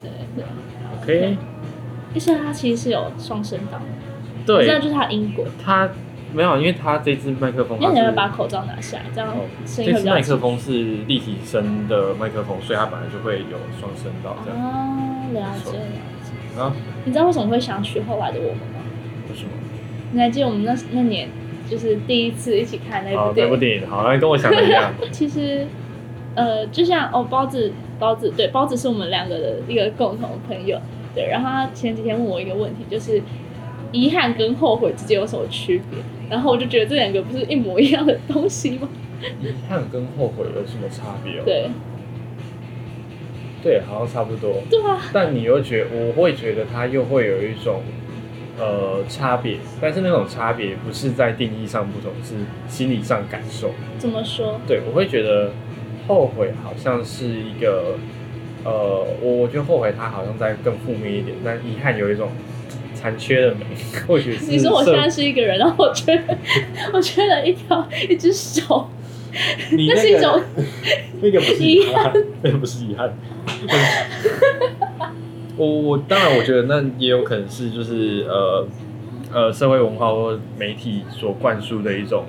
[0.00, 0.44] 对对
[1.02, 1.38] ，OK，
[2.14, 3.80] 而且它其实是有双声道，
[4.46, 5.44] 对这，就是它音轨。
[5.64, 5.88] 它
[6.34, 10.72] 没有，因为它这支麦克风它那你要把口罩拿下来，这样哦声音这支麦克风是
[11.06, 14.60] 立体声的麦克风，所以它本来就会有双声道这样。
[14.60, 15.84] 哦，了解了
[16.22, 16.32] 解。
[16.56, 18.80] 然后你知道为什么会想取后来的我们吗？
[19.30, 19.50] 为什么？
[20.12, 21.28] 你还记得我们那那年
[21.68, 23.50] 就是第一次一起看那部，电影？
[23.50, 24.92] 那部电影好，那跟我想的一样。
[25.10, 25.66] 其实，
[26.34, 30.80] 呃，就像哦，包子，包子，对，包子是我们两个的一个共同朋友，
[31.14, 31.28] 对。
[31.28, 33.22] 然后他前几天问我一个问题，就是
[33.92, 35.98] 遗憾跟后悔之间有什么区别？
[36.28, 38.88] 然后我就觉得这两个不是一模一样的东西吗？
[39.40, 41.42] 遗憾跟后悔有什么差别哦？
[41.44, 41.70] 对，
[43.62, 44.62] 对，好像差不多。
[44.68, 47.80] 对啊，但你又觉我会觉得它又会有一种
[48.58, 52.34] 呃差别，但是那种差别不是在定义上不同，是
[52.68, 53.70] 心理上感受。
[53.96, 54.60] 怎么说？
[54.66, 55.52] 对，我会觉得
[56.06, 57.96] 后悔好像是一个
[58.64, 62.30] 呃，我我觉得后悔它好像在更负面一点，但遗憾有一种
[62.94, 63.64] 残缺的美，
[64.06, 66.38] 或许是你说我现在是一个人， 然后我缺了，
[66.92, 68.88] 我缺了一条一只手，
[69.72, 70.40] 你那是一种
[71.22, 73.12] 那个不是遗遗憾，那个不是遗憾。
[75.56, 78.66] 我我当然我觉得那也有可能是就是呃
[79.32, 82.26] 呃社会文化或媒体所灌输的一种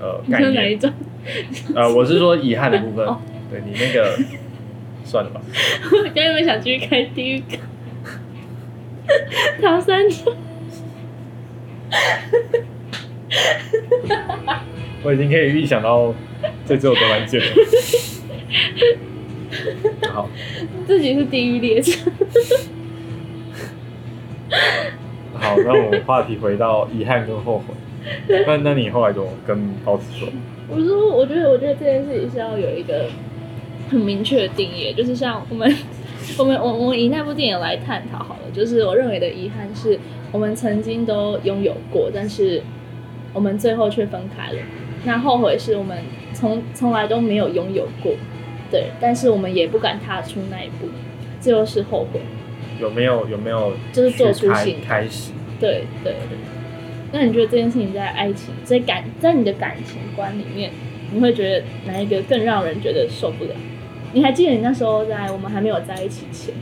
[0.00, 0.90] 呃你概哪一种？
[1.76, 3.20] 呃，我是说遗憾的部分哦。
[3.50, 4.18] 对你那个
[5.04, 5.40] 算了吧。
[5.92, 7.58] 我刚原本想继续开地狱梗，
[9.60, 10.32] 唐三藏。
[15.02, 16.14] 我已经可以预想到
[16.66, 17.46] 这只有多难见了。
[20.12, 20.28] 好，
[20.86, 22.10] 自己是地狱列车。
[25.34, 27.74] 好，那我们话题回到遗憾跟后悔。
[28.46, 30.28] 那那你后来怎么跟包子说？
[30.68, 33.08] 我说，我觉得，我觉得这件事情是要有一个
[33.90, 35.74] 很明确的定义，就是像我们，
[36.38, 38.40] 我们，我我们以那部电影来探讨好了。
[38.54, 39.98] 就是我认为的遗憾是
[40.32, 42.62] 我们曾经都拥有过，但是
[43.32, 44.58] 我们最后却分开了。
[45.04, 45.98] 那后悔是我们
[46.32, 48.12] 从从来都没有拥有过，
[48.70, 50.86] 对，但是我们也不敢踏出那一步，
[51.40, 52.20] 这就是后悔。
[52.80, 55.32] 有没有有没有就是做出去开行开始？
[55.58, 56.14] 对对。
[57.12, 60.70] 那你觉得这件事情在爱情、在感、在你的感情观里面，
[61.12, 63.50] 你会觉得哪一个更让人觉得受不了？
[64.12, 66.54] 你还记得你那时候在我们还没有在一起前，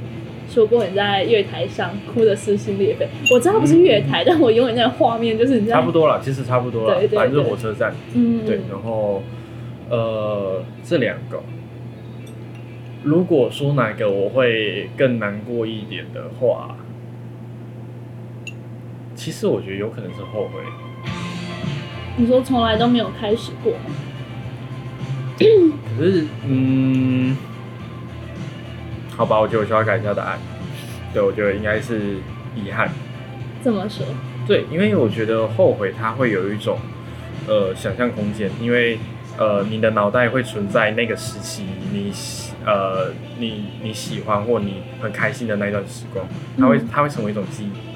[0.48, 3.06] 说过你在月台上哭的撕心裂肺。
[3.32, 7.94] 我知道不是月台，但我永远那个画面就是你在差不，多了，其实差不多了反正就是火车站。
[8.14, 9.22] 嗯，对，然后
[9.90, 11.42] 呃，这两个，
[13.02, 16.76] 如果说哪个我会更难过一点的话，
[19.28, 20.62] 其实我觉得有可能是后悔。
[22.16, 23.74] 你说从来都没有开始过？
[25.38, 27.36] 可是，嗯，
[29.14, 30.38] 好吧，我觉得我需要改一下答案。
[31.12, 32.16] 对，我觉得应该是
[32.56, 32.90] 遗憾。
[33.60, 34.06] 怎么说，
[34.46, 36.78] 对，因为我觉得后悔它会有一种
[37.46, 38.98] 呃想象空间，因为
[39.36, 46.26] 呃你的脑袋会存在那个时期你喜呃你你喜欢或你很开心的那段时光，
[46.58, 47.87] 它会嗯它会成为一种记忆。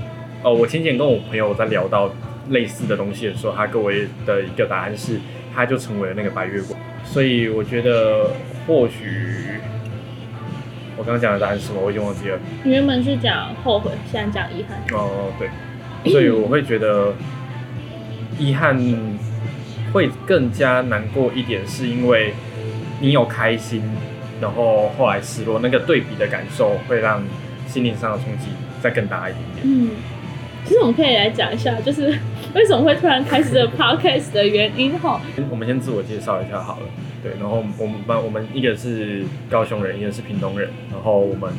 [0.43, 2.11] 哦、我前几天跟我朋友在聊到
[2.51, 3.91] 类似的东西的时候，他给我
[4.27, 5.21] 的一个答案是，
[5.55, 6.79] 他就成为了那个白月光。
[7.05, 8.31] 所以我觉得
[8.67, 9.47] 或许
[10.97, 12.39] 我刚刚讲的答案是什么，我已经忘记了。
[12.65, 14.79] 你原本是讲后悔，现在讲遗憾。
[14.99, 15.49] 哦，对，
[16.11, 17.15] 所以我会觉得
[18.39, 18.77] 遗憾
[19.93, 22.35] 会更加难过一点，是因为
[23.01, 23.83] 你有开心，
[24.41, 27.23] 然后后来失落，那个对比的感受会让
[27.67, 28.49] 心灵上的冲击
[28.81, 29.67] 再更大一点点。
[29.67, 29.91] 嗯，
[30.65, 32.17] 其实我们可以来讲一下，就是
[32.55, 35.21] 为什么会突然开始这个 podcast 的原因哈。
[35.51, 36.87] 我们先自我介绍一下好了，
[37.23, 41.53] 对，然后我们班我们一个是高雄人，一个是屏东人，然后我们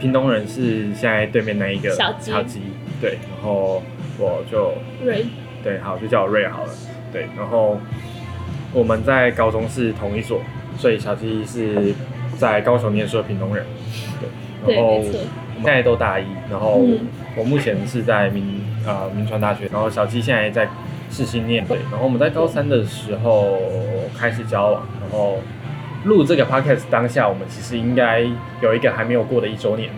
[0.00, 2.60] 屏东人是现在对面那一个小鸡
[3.00, 3.82] 对，然后
[4.18, 4.72] 我就
[5.04, 5.24] 瑞，
[5.62, 6.72] 对，好，就叫我瑞好了。
[7.12, 7.78] 对，然后
[8.72, 10.40] 我们在高中是同一所，
[10.76, 11.94] 所以小鸡是
[12.36, 13.64] 在高雄念书的屏东人。
[14.66, 16.98] 对，然后现在都大一，然后嗯
[17.38, 20.68] 我目前是在民呃民传大学，然后小鸡现在在
[21.08, 21.64] 世新念。
[21.64, 23.58] 对，然后我们在高三的时候
[24.18, 25.38] 开始交往，然后
[26.04, 28.20] 录这个 podcast 当下，我们其实应该
[28.60, 29.88] 有一个还没有过的一周年。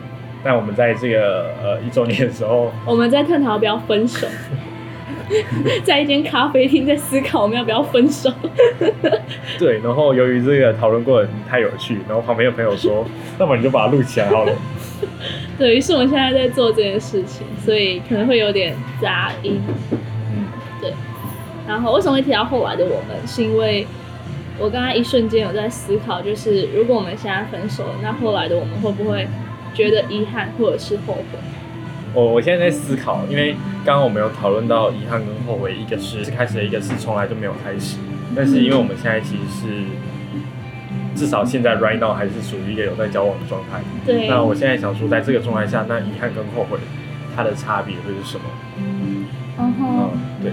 [0.42, 4.26] 但我们在这个呃一周年的时候， 我们在探讨要不要分手，
[5.84, 8.32] 在一间咖啡厅在思考我们要不要分手。
[9.58, 13.04] 对，然后由于这个讨论过程太有趣，然后旁边有朋友说，
[13.38, 14.52] 那么你就把它录起来好了。
[15.58, 19.60] 对于是我们现在在做这件事情，所以可能会有点杂音。
[20.32, 20.46] 嗯，
[20.80, 20.92] 对
[21.66, 23.86] 然后为什么会提到后来的我们，是因为
[24.58, 29.26] 我刚刚一瞬间有在思考，就是如果我们现在分手了，那后来的我们会不会
[29.74, 31.38] 觉得遗憾或者是后悔？
[32.12, 33.52] 我我现在在思考，因为
[33.84, 37.98] 刚刚我们有讨论到遗憾跟后悔，一个是开始，一个是从来就没有开始。
[38.34, 39.66] 但是因为我们现在其实是
[41.14, 43.80] 至少现在 right now 还是属于一个有在交往的状态。
[44.06, 44.28] 对。
[44.28, 46.78] 那我现在想说，在这个状态下，那遗憾跟后悔
[47.34, 48.44] 它的差别会是什么？
[49.58, 50.10] 嗯哼。
[50.42, 50.52] 对。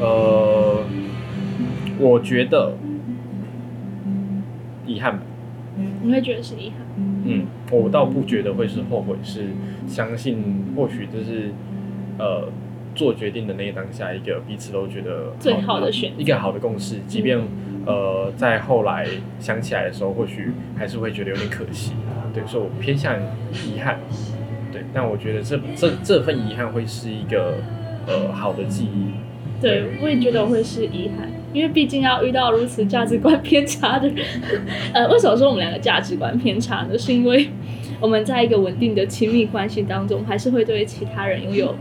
[0.00, 0.82] 呃，
[1.98, 2.72] 我觉得
[4.86, 5.20] 遗憾。
[6.02, 6.78] 你会觉得是遗憾？
[7.24, 9.46] 嗯，我倒不觉得会是后悔，是
[9.86, 11.50] 相信或许就是
[12.18, 12.48] 呃
[12.94, 17.38] 做决定的那一当下，一个彼此都觉得最好的选择，一个好的共识，即便
[17.86, 19.06] 呃在后来
[19.38, 21.92] 想起来的时候，或许还是会觉得有点可惜。
[22.34, 23.14] 对，所以我偏向
[23.66, 23.98] 遗憾。
[24.72, 27.58] 对，但我觉得这这这份遗憾会是一个
[28.06, 29.12] 呃好的记忆。
[29.60, 31.30] 对，我也觉得我会是遗憾。
[31.52, 34.24] 因为毕竟要遇到如此价值观偏差的人，
[34.94, 36.96] 呃，为什么说我们两个价值观偏差呢？
[36.96, 37.46] 是因为
[38.00, 41.74] 我们在一个稳定的亲密关系当中，还是会对其他人拥有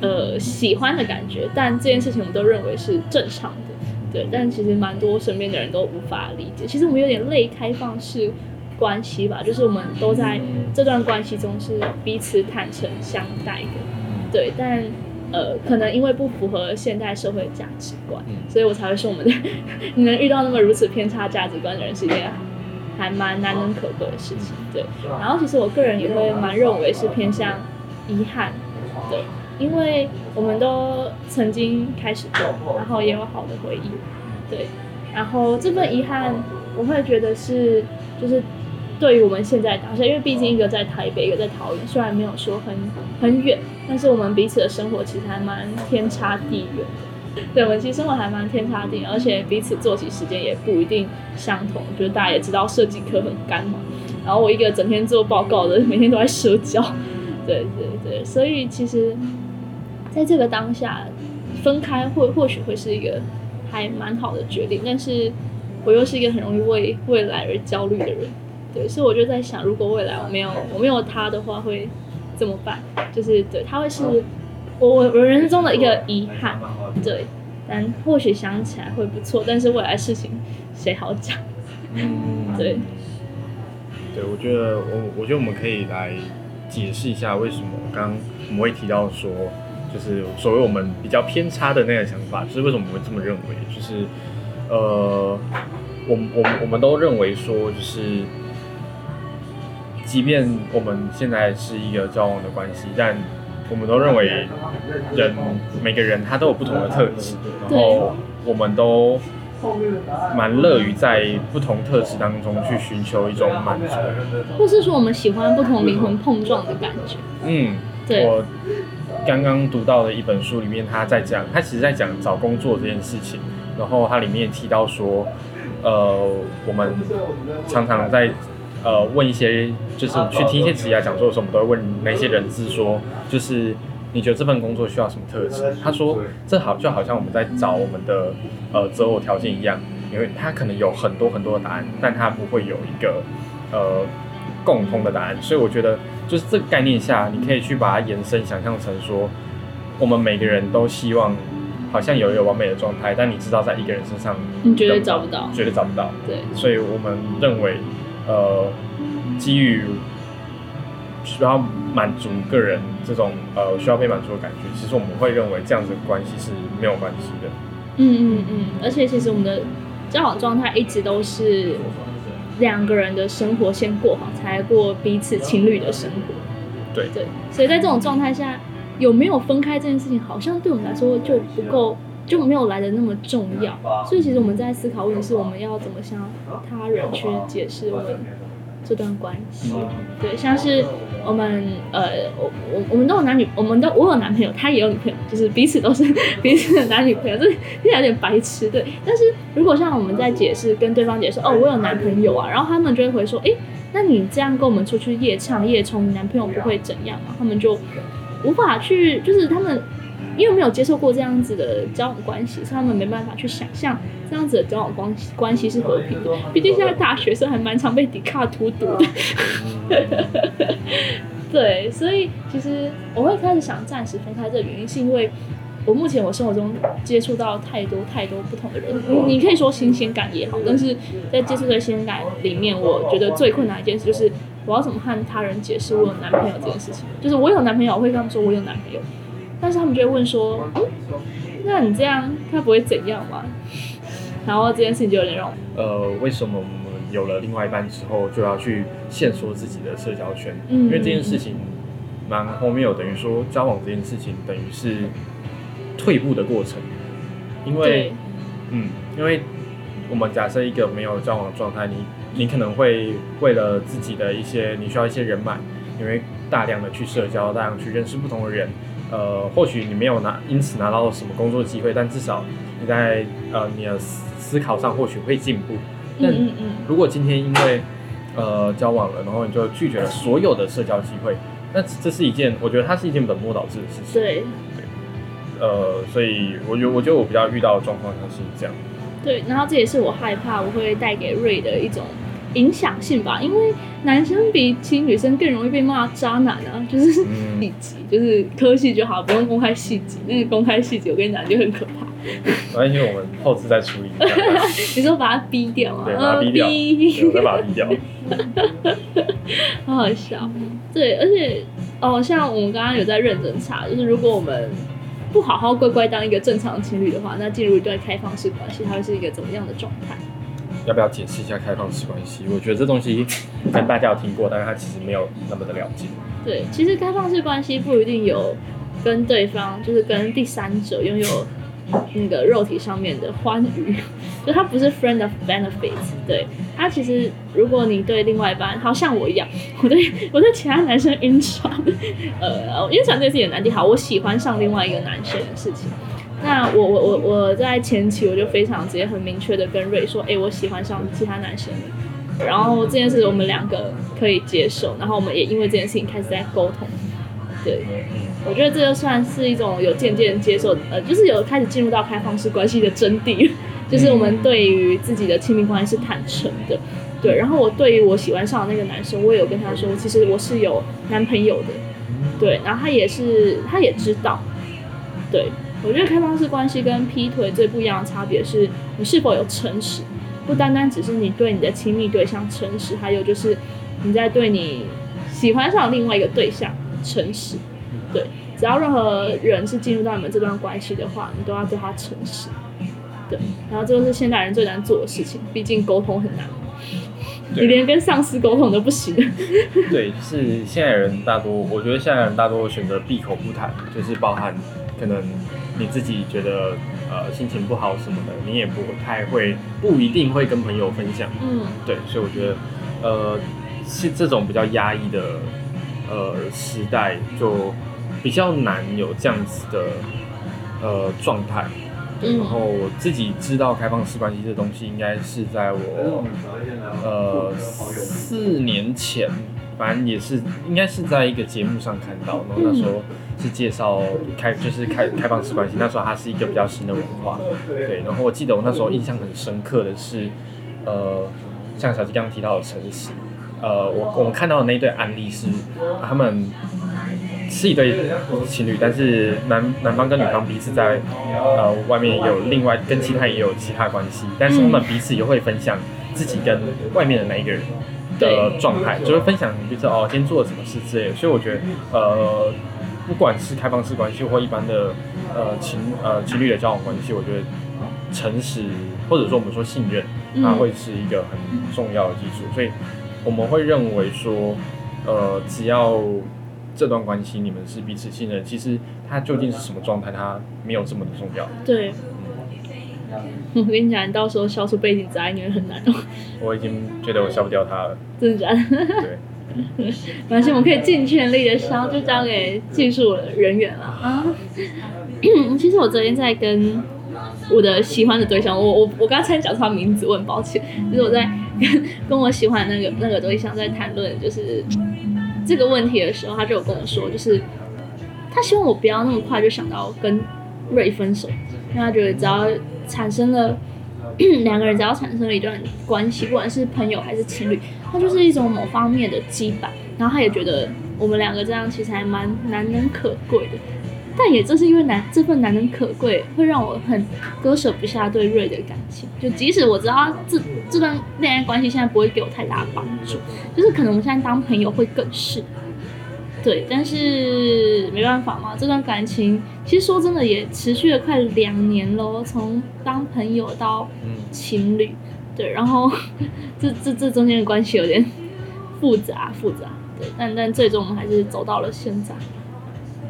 [0.00, 3.74] 呃喜欢的感觉，但这件事情我们都认为是正常的，
[4.12, 4.26] 对。
[4.30, 6.66] 但其实蛮多身边的人都无法理解。
[6.66, 8.30] 其实我们有点类开放式
[8.78, 10.40] 关系吧，就是我们都在
[10.74, 14.84] 这段关系中是彼此坦诚相待的，对，但。
[15.32, 19.34] 呃，可能因为不符合现代社会价值观，所以我才会说我们的
[19.96, 22.30] 你能遇到那么如此偏差价值观的人是一件
[22.96, 24.54] 还蛮难能可贵的事情。
[24.72, 24.84] 对，
[25.20, 27.58] 然后其实我个人也会蛮认为是偏向
[28.08, 28.52] 遗憾，
[29.10, 29.18] 对，
[29.58, 32.26] 因为我们都曾经开始
[32.64, 33.90] 过，然后也有好的回忆，
[34.50, 34.66] 对，
[35.14, 36.34] 然后这份遗憾
[36.76, 37.84] 我会觉得是
[38.20, 38.42] 就是。
[38.98, 42.74] 对于我们现在当下，因为毕竟一个在台北，一个在桃园，虽然没有说很
[43.20, 47.42] 很远，但是我们彼此的生活其实还蛮天差地远的。
[47.52, 51.06] 对，我们其实生活还蛮天差地，而且彼此作息时间也不一定
[51.36, 51.82] 相同。
[51.98, 53.78] 就是大家也知道，设计课很干嘛，
[54.24, 56.82] 然后我一个整天做报告的，每天都在社交。
[57.46, 59.14] 对对对，所以其实
[60.16, 61.06] 在这个当下，
[61.62, 63.20] 分开或或许会是一个
[63.70, 64.80] 还蛮好的决定。
[64.82, 65.30] 但是
[65.84, 68.26] 我又是一个很容易为未来而焦虑的人。
[68.72, 71.86] 对，所以我就在想，如果未来我没有我没有他的话，会
[72.34, 72.78] 怎么办？
[73.12, 74.22] 就是对他会是我
[74.78, 76.58] 我我人生中的一个遗憾，
[77.04, 77.26] 对，
[77.68, 80.30] 但或许想起来会不错，但是未来事情
[80.74, 81.36] 谁好讲？
[81.94, 82.76] 嗯， 对，
[84.14, 86.12] 对，我觉得我我觉得我们可以来
[86.68, 89.30] 解释一下为什么刚刚我们会提到说，
[89.92, 93.56] 就是所谓我们比较偏差的那个想法，就是为什么我们会这么认为？
[93.74, 94.04] 就是
[94.68, 95.38] 呃，
[96.08, 98.22] 我我我们都认为说，就是。
[100.06, 103.16] 即便我们现在是一个交往的关系，但
[103.68, 104.46] 我们都认为
[105.16, 105.34] 人
[105.82, 107.34] 每个人他都有不同的特质，
[107.68, 109.18] 然后我们都
[110.36, 113.96] 蛮乐于在不同特质当中去寻求一种满足，
[114.56, 117.16] 或是说我们喜欢不同灵魂碰撞的感觉。
[117.44, 118.24] 嗯，对。
[118.24, 118.44] 我
[119.26, 123.40] 刚刚读到的一本书里面，他在讲，他其实在讲找工作这件事情，
[123.78, 125.26] 然后他里面提到说，
[125.82, 126.30] 呃，
[126.66, 126.94] 我们
[127.66, 128.30] 常常在。
[128.84, 133.74] 呃，问一些就是去听一些职业讲座的时候，我们都会问那些人资说，就是
[134.12, 135.74] 你觉得这份工作需要什么特质？
[135.82, 138.32] 他说，这好就好像我们在找我们的
[138.72, 139.80] 呃择偶条件一样，
[140.12, 143.22] 因为他可能有很多很多的答案，但他不会有一个
[143.72, 144.06] 呃
[144.62, 145.36] 共通的答案。
[145.42, 149.28] 所以我觉得，就是这个概念下，你可以去把它延伸想象成说，
[149.98, 151.36] 我们每个人都希望
[151.92, 156.10] 好像有一个完美的状态，但你知道在一个人身上，你绝对找不到，绝对找不到。
[156.26, 157.76] 对，所以我们认为。
[158.28, 158.66] 呃，
[159.38, 159.84] 基于
[161.22, 161.64] 需要
[161.94, 167.48] 满足个人这种呃需要被满足的感觉，其实我们会认为这样子的关系是没有关系的。
[167.98, 169.60] 嗯嗯嗯，而且其实我们的
[170.10, 171.76] 交往状态一直都是
[172.58, 176.34] 两个人的生活先过好，才过彼此情侣的生活。
[176.94, 178.60] 对对，所以在这种状态下，
[178.98, 181.96] 有没有分开这件事情，好像对我们来说就不够。
[182.26, 186.28] 就没有来的那么重要，所以其实我们在思考问题是我们要怎么向
[186.68, 188.18] 他人去解释我们
[188.84, 189.72] 这段关系。
[190.20, 190.84] 对，像是
[191.26, 196.04] 我们呃，我我我们都有男女，我们都我有男朋友，他也有女朋友，就是彼此都是
[196.40, 198.70] 彼此的男女朋友，这听起来有点白痴。
[198.70, 203.50] 对，但是如果像我们在解释跟对方解释，哦，我有男朋友啊，然后他们就会回说，哎，
[203.92, 207.34] 那你这样跟我们出去夜唱夜冲，你男朋友不会怎样吗？
[207.38, 207.78] 他们就
[208.44, 209.82] 无法去，就是他们。
[210.36, 213.98] 因为没有接受过这样子的交往关系，所以他们没办法去想象
[214.30, 216.30] 这样子的交往关系关系是和平的。
[216.52, 219.06] 毕竟现在大学生还蛮常被迪卡荼毒的。
[221.52, 225.30] 对，所以其实我会开始想暂时分开，这个原因是因为
[225.86, 226.74] 我目前我生活中
[227.04, 228.92] 接触到太多太多不同的人，
[229.26, 230.96] 你可以说新鲜感也好，但是
[231.32, 234.30] 在接触的新鲜感里面，我觉得最困难一件事就是
[234.66, 237.04] 我要怎么和他人解释我有男朋友这件事情？
[237.22, 239.00] 就是我有男朋友，我会跟他们说我有男朋友，
[239.60, 240.82] 但是他们就会问说，嗯，
[241.64, 243.44] 那你这样他不会怎样吗？
[244.46, 246.70] 然后这件事情就有点让我呃，为什么我们
[247.10, 250.54] 有了另外一半之后就要去限缩自己的社交圈？
[250.68, 251.56] 嗯因为这件事情
[252.28, 255.08] 蛮荒谬，等于说交往这件事情等于是
[255.98, 256.78] 退步的过程，
[257.64, 258.12] 因为，
[258.70, 259.40] 嗯，因为
[260.08, 261.94] 我们假设一个没有交往的状态，你
[262.34, 265.56] 你可能会为了自己的一些你需要一些人脉，
[265.98, 268.68] 你会大量的去社交，大量去认识不同的人。
[269.10, 272.44] 呃，或许你没有拿因此拿到什么工作机会，但至少
[272.80, 275.74] 你在呃你的思思考上或许会进步。
[276.20, 277.80] 但嗯嗯嗯，如果今天因为
[278.34, 281.36] 呃交往了，然后你就拒绝了所有的社交机会，
[281.72, 284.20] 那这是一件我觉得它是一件本末倒置的事情。
[284.20, 284.42] 对
[285.58, 288.74] 呃，所以我觉得我觉得我比较遇到的状况像是这样。
[289.24, 292.04] 对，然后这也是我害怕我会带给瑞的一种
[292.56, 293.72] 影响性吧，因为
[294.04, 302.06] 男生比起女生更容易被骂渣男啊，就是嗯细节，就是科系就好，不用公开细节，那个公开细节我跟你讲就很可怕。
[302.72, 304.34] 反正因为我们后置再处理一下，
[304.96, 306.04] 你说把他逼掉啊？
[306.06, 306.66] 对，把它逼掉，
[307.42, 307.88] 把他逼掉。
[309.86, 310.50] 好好笑。
[310.92, 311.62] 对，而且
[312.00, 314.68] 哦，像我们刚刚有在认真查，就是如果我们
[315.32, 320.16] 不好好乖乖当一个正常情侣的话，那进入一段开放式关系，它会是一个怎么样的状态？
[320.86, 322.44] 要不要解释一下开放式关系？
[322.48, 323.26] 我觉得这东西
[323.72, 326.06] 跟大家有听过，但是他其实没有那么的了解。
[326.44, 328.56] 对，其实开放式关系不一定有
[329.04, 331.46] 跟对方，就是跟第三者拥有
[332.14, 333.96] 那个肉体上面的欢愉，
[334.46, 336.14] 就他不是 friend of benefits。
[336.26, 339.48] 对，他其实如果你对另外一半，好像我一样，
[339.82, 341.72] 我对我对其他男生晕船，
[342.40, 343.72] 呃，晕船这件事情很难听。
[343.72, 345.90] 好，我喜欢上另外一个男生的事情。
[346.42, 352.44] 那我我我我在前期我就非常直接很明确的跟瑞说，哎、我喜欢上其他男生了。
[352.46, 356.86] 然后这件事我们两个可以接受，然后我们也因为这件事情开始在沟通。
[357.64, 363.50] 对，嗯，我觉得这就算是一种有渐渐接受，呃，就是有开始进入到开放式关系的真谛，
[363.90, 366.78] 就是我们对于自己的亲密关系是坦诚的。
[367.22, 371.68] 对，然后我对于我喜欢上的那个男生，我也有跟他说，其实我是有男朋友的。
[372.38, 374.38] 对，然后他也是，他也知道。
[375.32, 375.46] 对，
[375.86, 380.02] 我觉得开放式关系跟劈腿最不一样的差别是，你是否有诚实，
[380.46, 383.56] 不单单只是你对你的亲密对象诚实，还有就是
[384.02, 384.86] 你在对你
[385.30, 386.74] 喜欢上另外一个对象
[387.04, 387.56] 诚实。
[388.12, 388.24] 对，
[388.58, 392.48] 只要任何人是进入到你们这段关系的话，你都要对他诚实。
[393.28, 393.38] 对，
[393.70, 396.46] 然后这个是现代人最难做的事情，毕竟沟通很难。
[397.54, 399.14] 你连跟上司沟通都不行。
[399.90, 404.54] 对，就是现在人大多，我觉得现在人大多选择闭口不谈，就是包含
[404.98, 405.22] 可能
[405.78, 406.76] 你自己觉得
[407.10, 411.28] 呃心情不好什么的，你也不太会，不一定会跟朋友分享。
[411.42, 412.56] 嗯，对，所以我觉得，
[413.02, 413.38] 呃，
[413.86, 415.40] 是这种比较压抑的
[416.10, 417.74] 呃时代，就
[418.22, 419.84] 比较难有这样子的
[420.82, 421.64] 呃状态。
[422.22, 426.24] 嗯然后我自己知道开放式关系这东西，应该是在我
[427.04, 429.28] 呃四年前，
[429.78, 433.02] 反正也是应该是在一个节目上看到，然后那时候
[433.38, 434.02] 是介绍
[434.38, 440.28] 开就是开开放式关系，那时候它是一个比较新的文化，对，然后我记得我那时候印象很深刻的是，
[440.84, 441.28] 呃，
[441.76, 443.10] 像小鸡刚刚提到的诚实，
[443.60, 445.46] 呃，我我们看到的那一对案例是
[446.02, 446.50] 他们
[447.50, 447.94] 是一对
[448.46, 451.00] 情侣，但是男男方跟女方彼此在
[451.34, 455.78] 呃外面有另外跟其他也有其他关系，但是他们彼此也会分享
[456.14, 456.60] 自己跟
[456.94, 457.60] 外面的那一个人
[458.18, 461.60] 的状态，就是分享就是哦今天做了什么事之类的，所以我觉得
[461.92, 462.52] 呃
[463.06, 464.94] 不管是开放式关系或一般的
[465.34, 467.42] 呃情呃情侣的交往关系，我觉得
[468.12, 468.64] 诚实
[469.08, 470.02] 或者说我们说信任，
[470.42, 471.38] 它嗯会是一个很
[471.74, 472.70] 重要的基础，所以
[473.24, 474.56] 我们会认为说，
[475.06, 476.00] 呃，只要
[476.74, 481.48] 这段关系你们是彼此信任，其实它究竟是什么状态，它没有这么的重要。
[481.64, 481.92] 对。
[483.54, 485.94] 我跟你讲，你到时候消除背景杂音，你会很难哦，
[486.40, 488.58] 我已经觉得我消不掉它了，真的假的？
[489.02, 489.18] 对，
[489.78, 489.92] 没
[490.28, 494.26] 关系，我们可以尽全力的消，就交给技术人员了啊。
[495.58, 496.82] 其实我昨天在跟
[497.50, 500.62] 我的喜欢的对象，我我我刚才讲错他名字，我很抱歉。
[500.90, 504.62] 就是我在跟跟我喜欢的那个那个对象在谈论就是
[505.46, 507.40] 这个问题的时候，他就有跟我说，就是
[508.30, 510.20] 他希望我不要那么快就想到跟
[510.70, 511.28] 瑞分手，
[511.74, 512.46] 因为他觉得只要
[512.86, 513.56] 产生了
[514.44, 517.58] 两个人只要产生了一段关系，不管是朋友还是情侣，
[517.90, 519.68] 它就是一种某方面的羁绊。
[519.98, 523.52] 然后他也觉得我们两个这样其实还蛮难能可贵的。
[524.18, 527.04] 但也正是因为难这份难能可贵，会让我很
[527.42, 529.06] 割舍不下对瑞的感情。
[529.20, 530.40] 就即使我知道这
[530.70, 533.18] 这段恋爱关系现在不会给我太大的帮助，
[533.54, 535.42] 就是可能我们现在当朋友会更是。
[536.46, 543.88] 对，但是没办法嘛，这段感情其实说真的也持续了快两年喽，从当朋友到
[544.30, 544.94] 情侣，
[545.34, 545.90] 对，然后
[546.56, 548.04] 这这这中间的关系有点
[548.80, 549.66] 复杂复杂，
[549.98, 552.14] 对，但但最终我们还是走到了现在。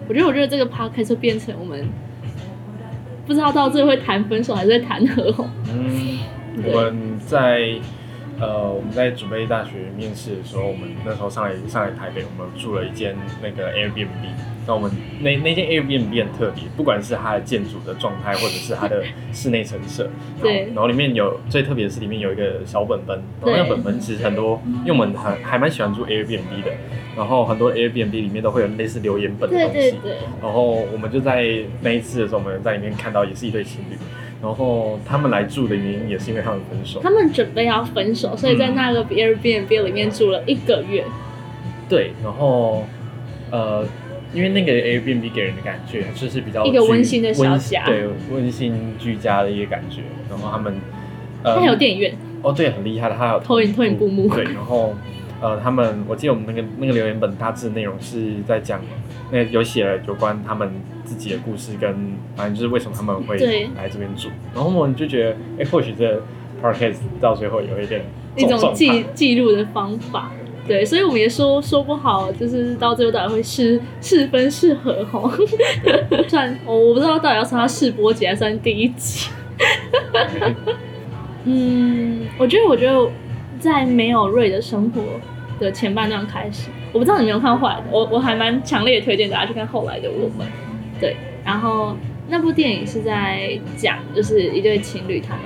[0.09, 1.87] 我觉得我觉得这个 p c a s 变成我们
[3.27, 5.47] 不知道到最后会谈分手还是在谈和好。
[5.71, 6.19] 嗯，
[6.73, 7.79] 我们在。
[8.39, 14.09] 呃，我们在准备大学面试的时候，我们那时候上来上来台北，我们住了一间那个 Airbnb。
[14.69, 14.91] 那我们
[15.21, 20.11] 那那间 Airbnb 很特别，不管是它的建筑的状态，或者是它的室内陈设，
[20.43, 20.65] 对。
[20.75, 26.73] 然后里面有最特别的是里面有一个小本本，然后那本本其实很多，因为我们还还蛮喜欢住 Airbnb 的，
[27.17, 29.73] 然后很多 Airbnb 里面都会有类似留言本的东西。
[29.73, 30.17] 对对对。
[30.43, 31.47] 然后我们就在
[31.81, 33.97] 那一次的时候，我们在里面看到也是一对情侣。
[34.43, 37.01] 然后他们来住的原因也是因为他们分手。
[37.03, 41.05] 他们准备要分手，所以在那个 Airbnb 里面住了一个月。
[41.89, 42.85] 对，然后
[43.51, 43.87] 呃，
[44.35, 50.03] 因为那个 Airbnb 给人的感觉就是比较一个温馨的小家，对，温馨居家的一个感觉。
[50.29, 50.75] 然后他们
[51.43, 54.29] 呃，还有电影院哦，对，很厉害的，他有投影投影布幕。
[54.35, 54.95] 对，然后
[55.41, 58.81] 呃，他们我记得我们那个那个留言本大致内容是在讲，
[59.31, 60.71] 那有写了有关他们。
[61.07, 61.95] 自己的故事跟
[62.35, 63.37] 反正就是为什么他们会
[63.77, 66.21] 来这边住，然后我们就觉得，哎，或许这
[66.61, 70.33] podcast 到最后有一点一种记记录的方法，
[70.67, 75.31] 对，所以我们也说说不好，就是到最后到底会是是分是合哈，
[76.27, 79.31] 算我我不知道到底要算它试播集还是算第一集，
[81.47, 83.09] 嗯，我觉得我觉得
[83.67, 85.03] 在没有瑞的生活
[85.59, 90.47] 的前半段开始，我不知道你有没有看后来的，我我还蛮强烈推荐大家去看后来的我们。
[91.01, 91.97] 对，然后
[92.29, 95.43] 那部电影是在讲，就是一对情侣他们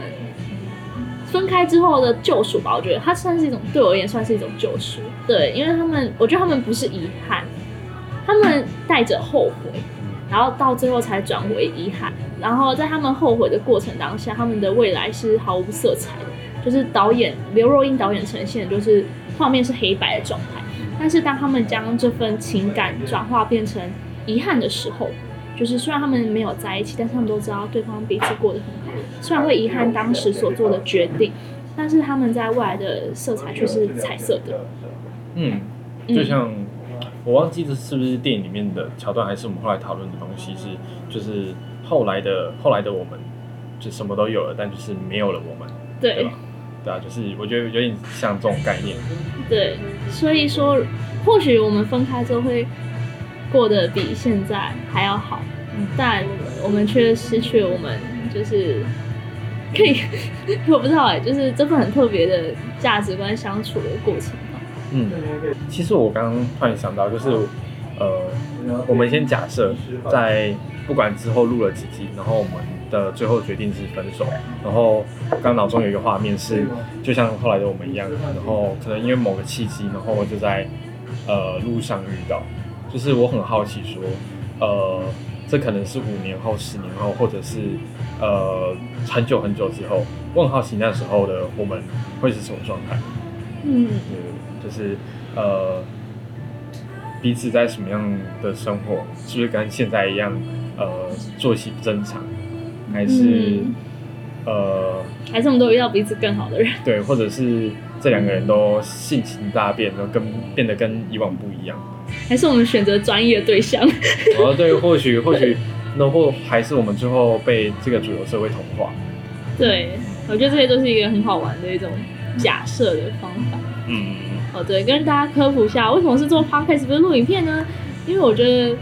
[1.26, 2.76] 分开之后的救赎吧。
[2.76, 5.00] 我觉得它算是一种对我而言算是一种救赎。
[5.26, 7.44] 对，因为他们，我觉得他们不是遗憾，
[8.26, 9.80] 他们带着后悔，
[10.30, 12.12] 然后到最后才转为遗憾。
[12.40, 16.26] 然后在他们后悔的过程当下，他们的未来是毫无色彩的。
[16.64, 19.04] 就是导演刘若英导演呈现，就是
[19.38, 20.60] 画面是黑白的状态。
[20.98, 23.82] 但是当他们将这份情感转化变成
[24.26, 25.08] 遗憾的时候，
[25.56, 29.00] 就是虽然他们没有在一起，但是他们都知道对方彼此过得很好。
[29.20, 31.32] 虽然会遗憾当时所做的决定，
[31.76, 34.66] 但是他们在未来的色彩却是彩色的。
[35.34, 35.60] 嗯，
[36.08, 36.52] 就像
[37.24, 40.68] 我忘记这是不是电影里面的桥段，还是我们后来讨论的东西是，
[41.08, 43.18] 就是后来的后来的我们
[43.78, 46.32] 就什么都有了，但就是没有了我们，对吧？
[46.84, 48.96] 对啊，就是我觉得有点像这种概念。
[49.48, 49.76] 对，
[50.10, 50.78] 所以说
[51.24, 52.66] 或许我们分开之后会
[53.52, 55.40] 过得比现在还要好。
[55.96, 56.24] 但
[56.62, 57.98] 我们却失去了我们，
[58.34, 58.84] 就是
[59.74, 60.00] 可以，
[60.68, 64.32] 我不知道哎，就是这份很特别的价值观相处的过程
[64.92, 65.10] 嗯，
[65.70, 67.30] 其实我刚刚突然想到，就是
[67.98, 68.20] 呃，
[68.88, 69.74] 我们先假设
[70.10, 70.52] 在
[70.86, 72.52] 不管之后录了几集，然后我们
[72.90, 74.26] 的最后决定是分手，
[74.64, 75.04] 然后
[75.42, 76.66] 刚脑中有一个画面是，
[77.02, 80.66] 就像后来的我们一样，然后可能因为某个契机，然后我就在
[81.26, 82.42] 呃路上遇到，
[82.92, 84.02] 就是我很好奇说，
[84.60, 85.02] 呃。
[85.50, 87.58] 这可能是五年后、十年后，或者是
[88.20, 88.72] 呃
[89.08, 90.06] 很久很久之后。
[90.32, 91.82] 我很好奇那时候的我们
[92.20, 92.96] 会是什么状态？
[93.64, 93.88] 嗯，
[94.62, 94.96] 就是
[95.34, 95.82] 呃
[97.20, 99.04] 彼此在什么样的生活？
[99.26, 100.32] 是不是跟现在一样？
[100.76, 102.22] 呃，作息不正常，
[102.92, 103.60] 还是
[104.46, 106.72] 呃还是我们都遇到彼此更好的人？
[106.84, 110.22] 对，或者是这两个人都性情大变，都跟
[110.54, 111.78] 变得跟以往不一样？
[112.28, 113.82] 还是我们选择专业对象？
[114.38, 115.56] 哦，对，或许或许，
[115.96, 118.92] 那或还是我们最后被这个主流社会同化。
[119.56, 119.90] 对，
[120.28, 121.88] 我觉得这些都是一个很好玩的一种
[122.36, 123.58] 假设的方法。
[123.86, 124.14] 嗯，
[124.54, 127.64] 哦，对，跟大家科普一下，为什么是做 podcast 不是录影片呢？
[128.06, 128.74] 因为我觉得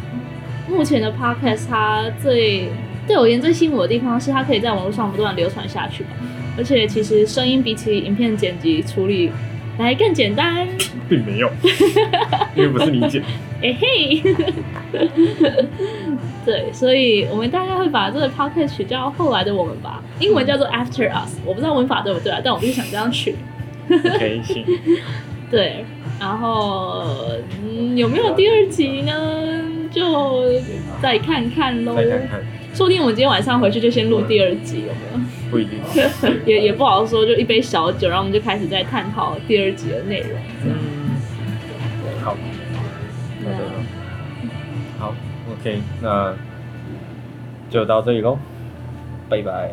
[0.68, 2.70] 目前的 podcast 它最
[3.08, 6.04] 对我而言最吸引我的地方是它可以在网络上不断流传下去，
[6.56, 9.32] 而且其实声音比起影片剪辑处理。
[9.78, 10.66] 来更简单，
[11.08, 11.48] 并没有，
[12.56, 13.22] 因为不是你剪。
[13.62, 14.20] 哎嘿，
[16.44, 23.36] 对，所以我们大概会把这个 podcast 取叫后来的我们吧，英文叫做 After Us，我不知道文法对不对啊，但我就是想这样取。
[23.88, 24.64] OK，行。
[25.48, 25.84] 对，
[26.18, 27.04] 然后
[27.62, 29.62] 嗯，有没有第二集呢？
[29.92, 30.60] 就
[31.00, 31.94] 再看看喽。
[31.94, 32.40] 再看看。
[32.78, 35.20] 说不定我们今天晚上回去就先录第二集，有没有？
[35.50, 35.80] 不一定，
[36.46, 37.26] 也也不好说。
[37.26, 40.30] 就一杯小酒，然后我们就开始在探讨第二集的内容。
[40.64, 40.70] 嗯，
[42.22, 43.58] 好，好的，
[44.96, 45.14] 好
[45.50, 45.80] ，OK。
[46.00, 46.32] 那
[47.68, 48.38] 就到这里喽，
[49.28, 49.72] 拜拜。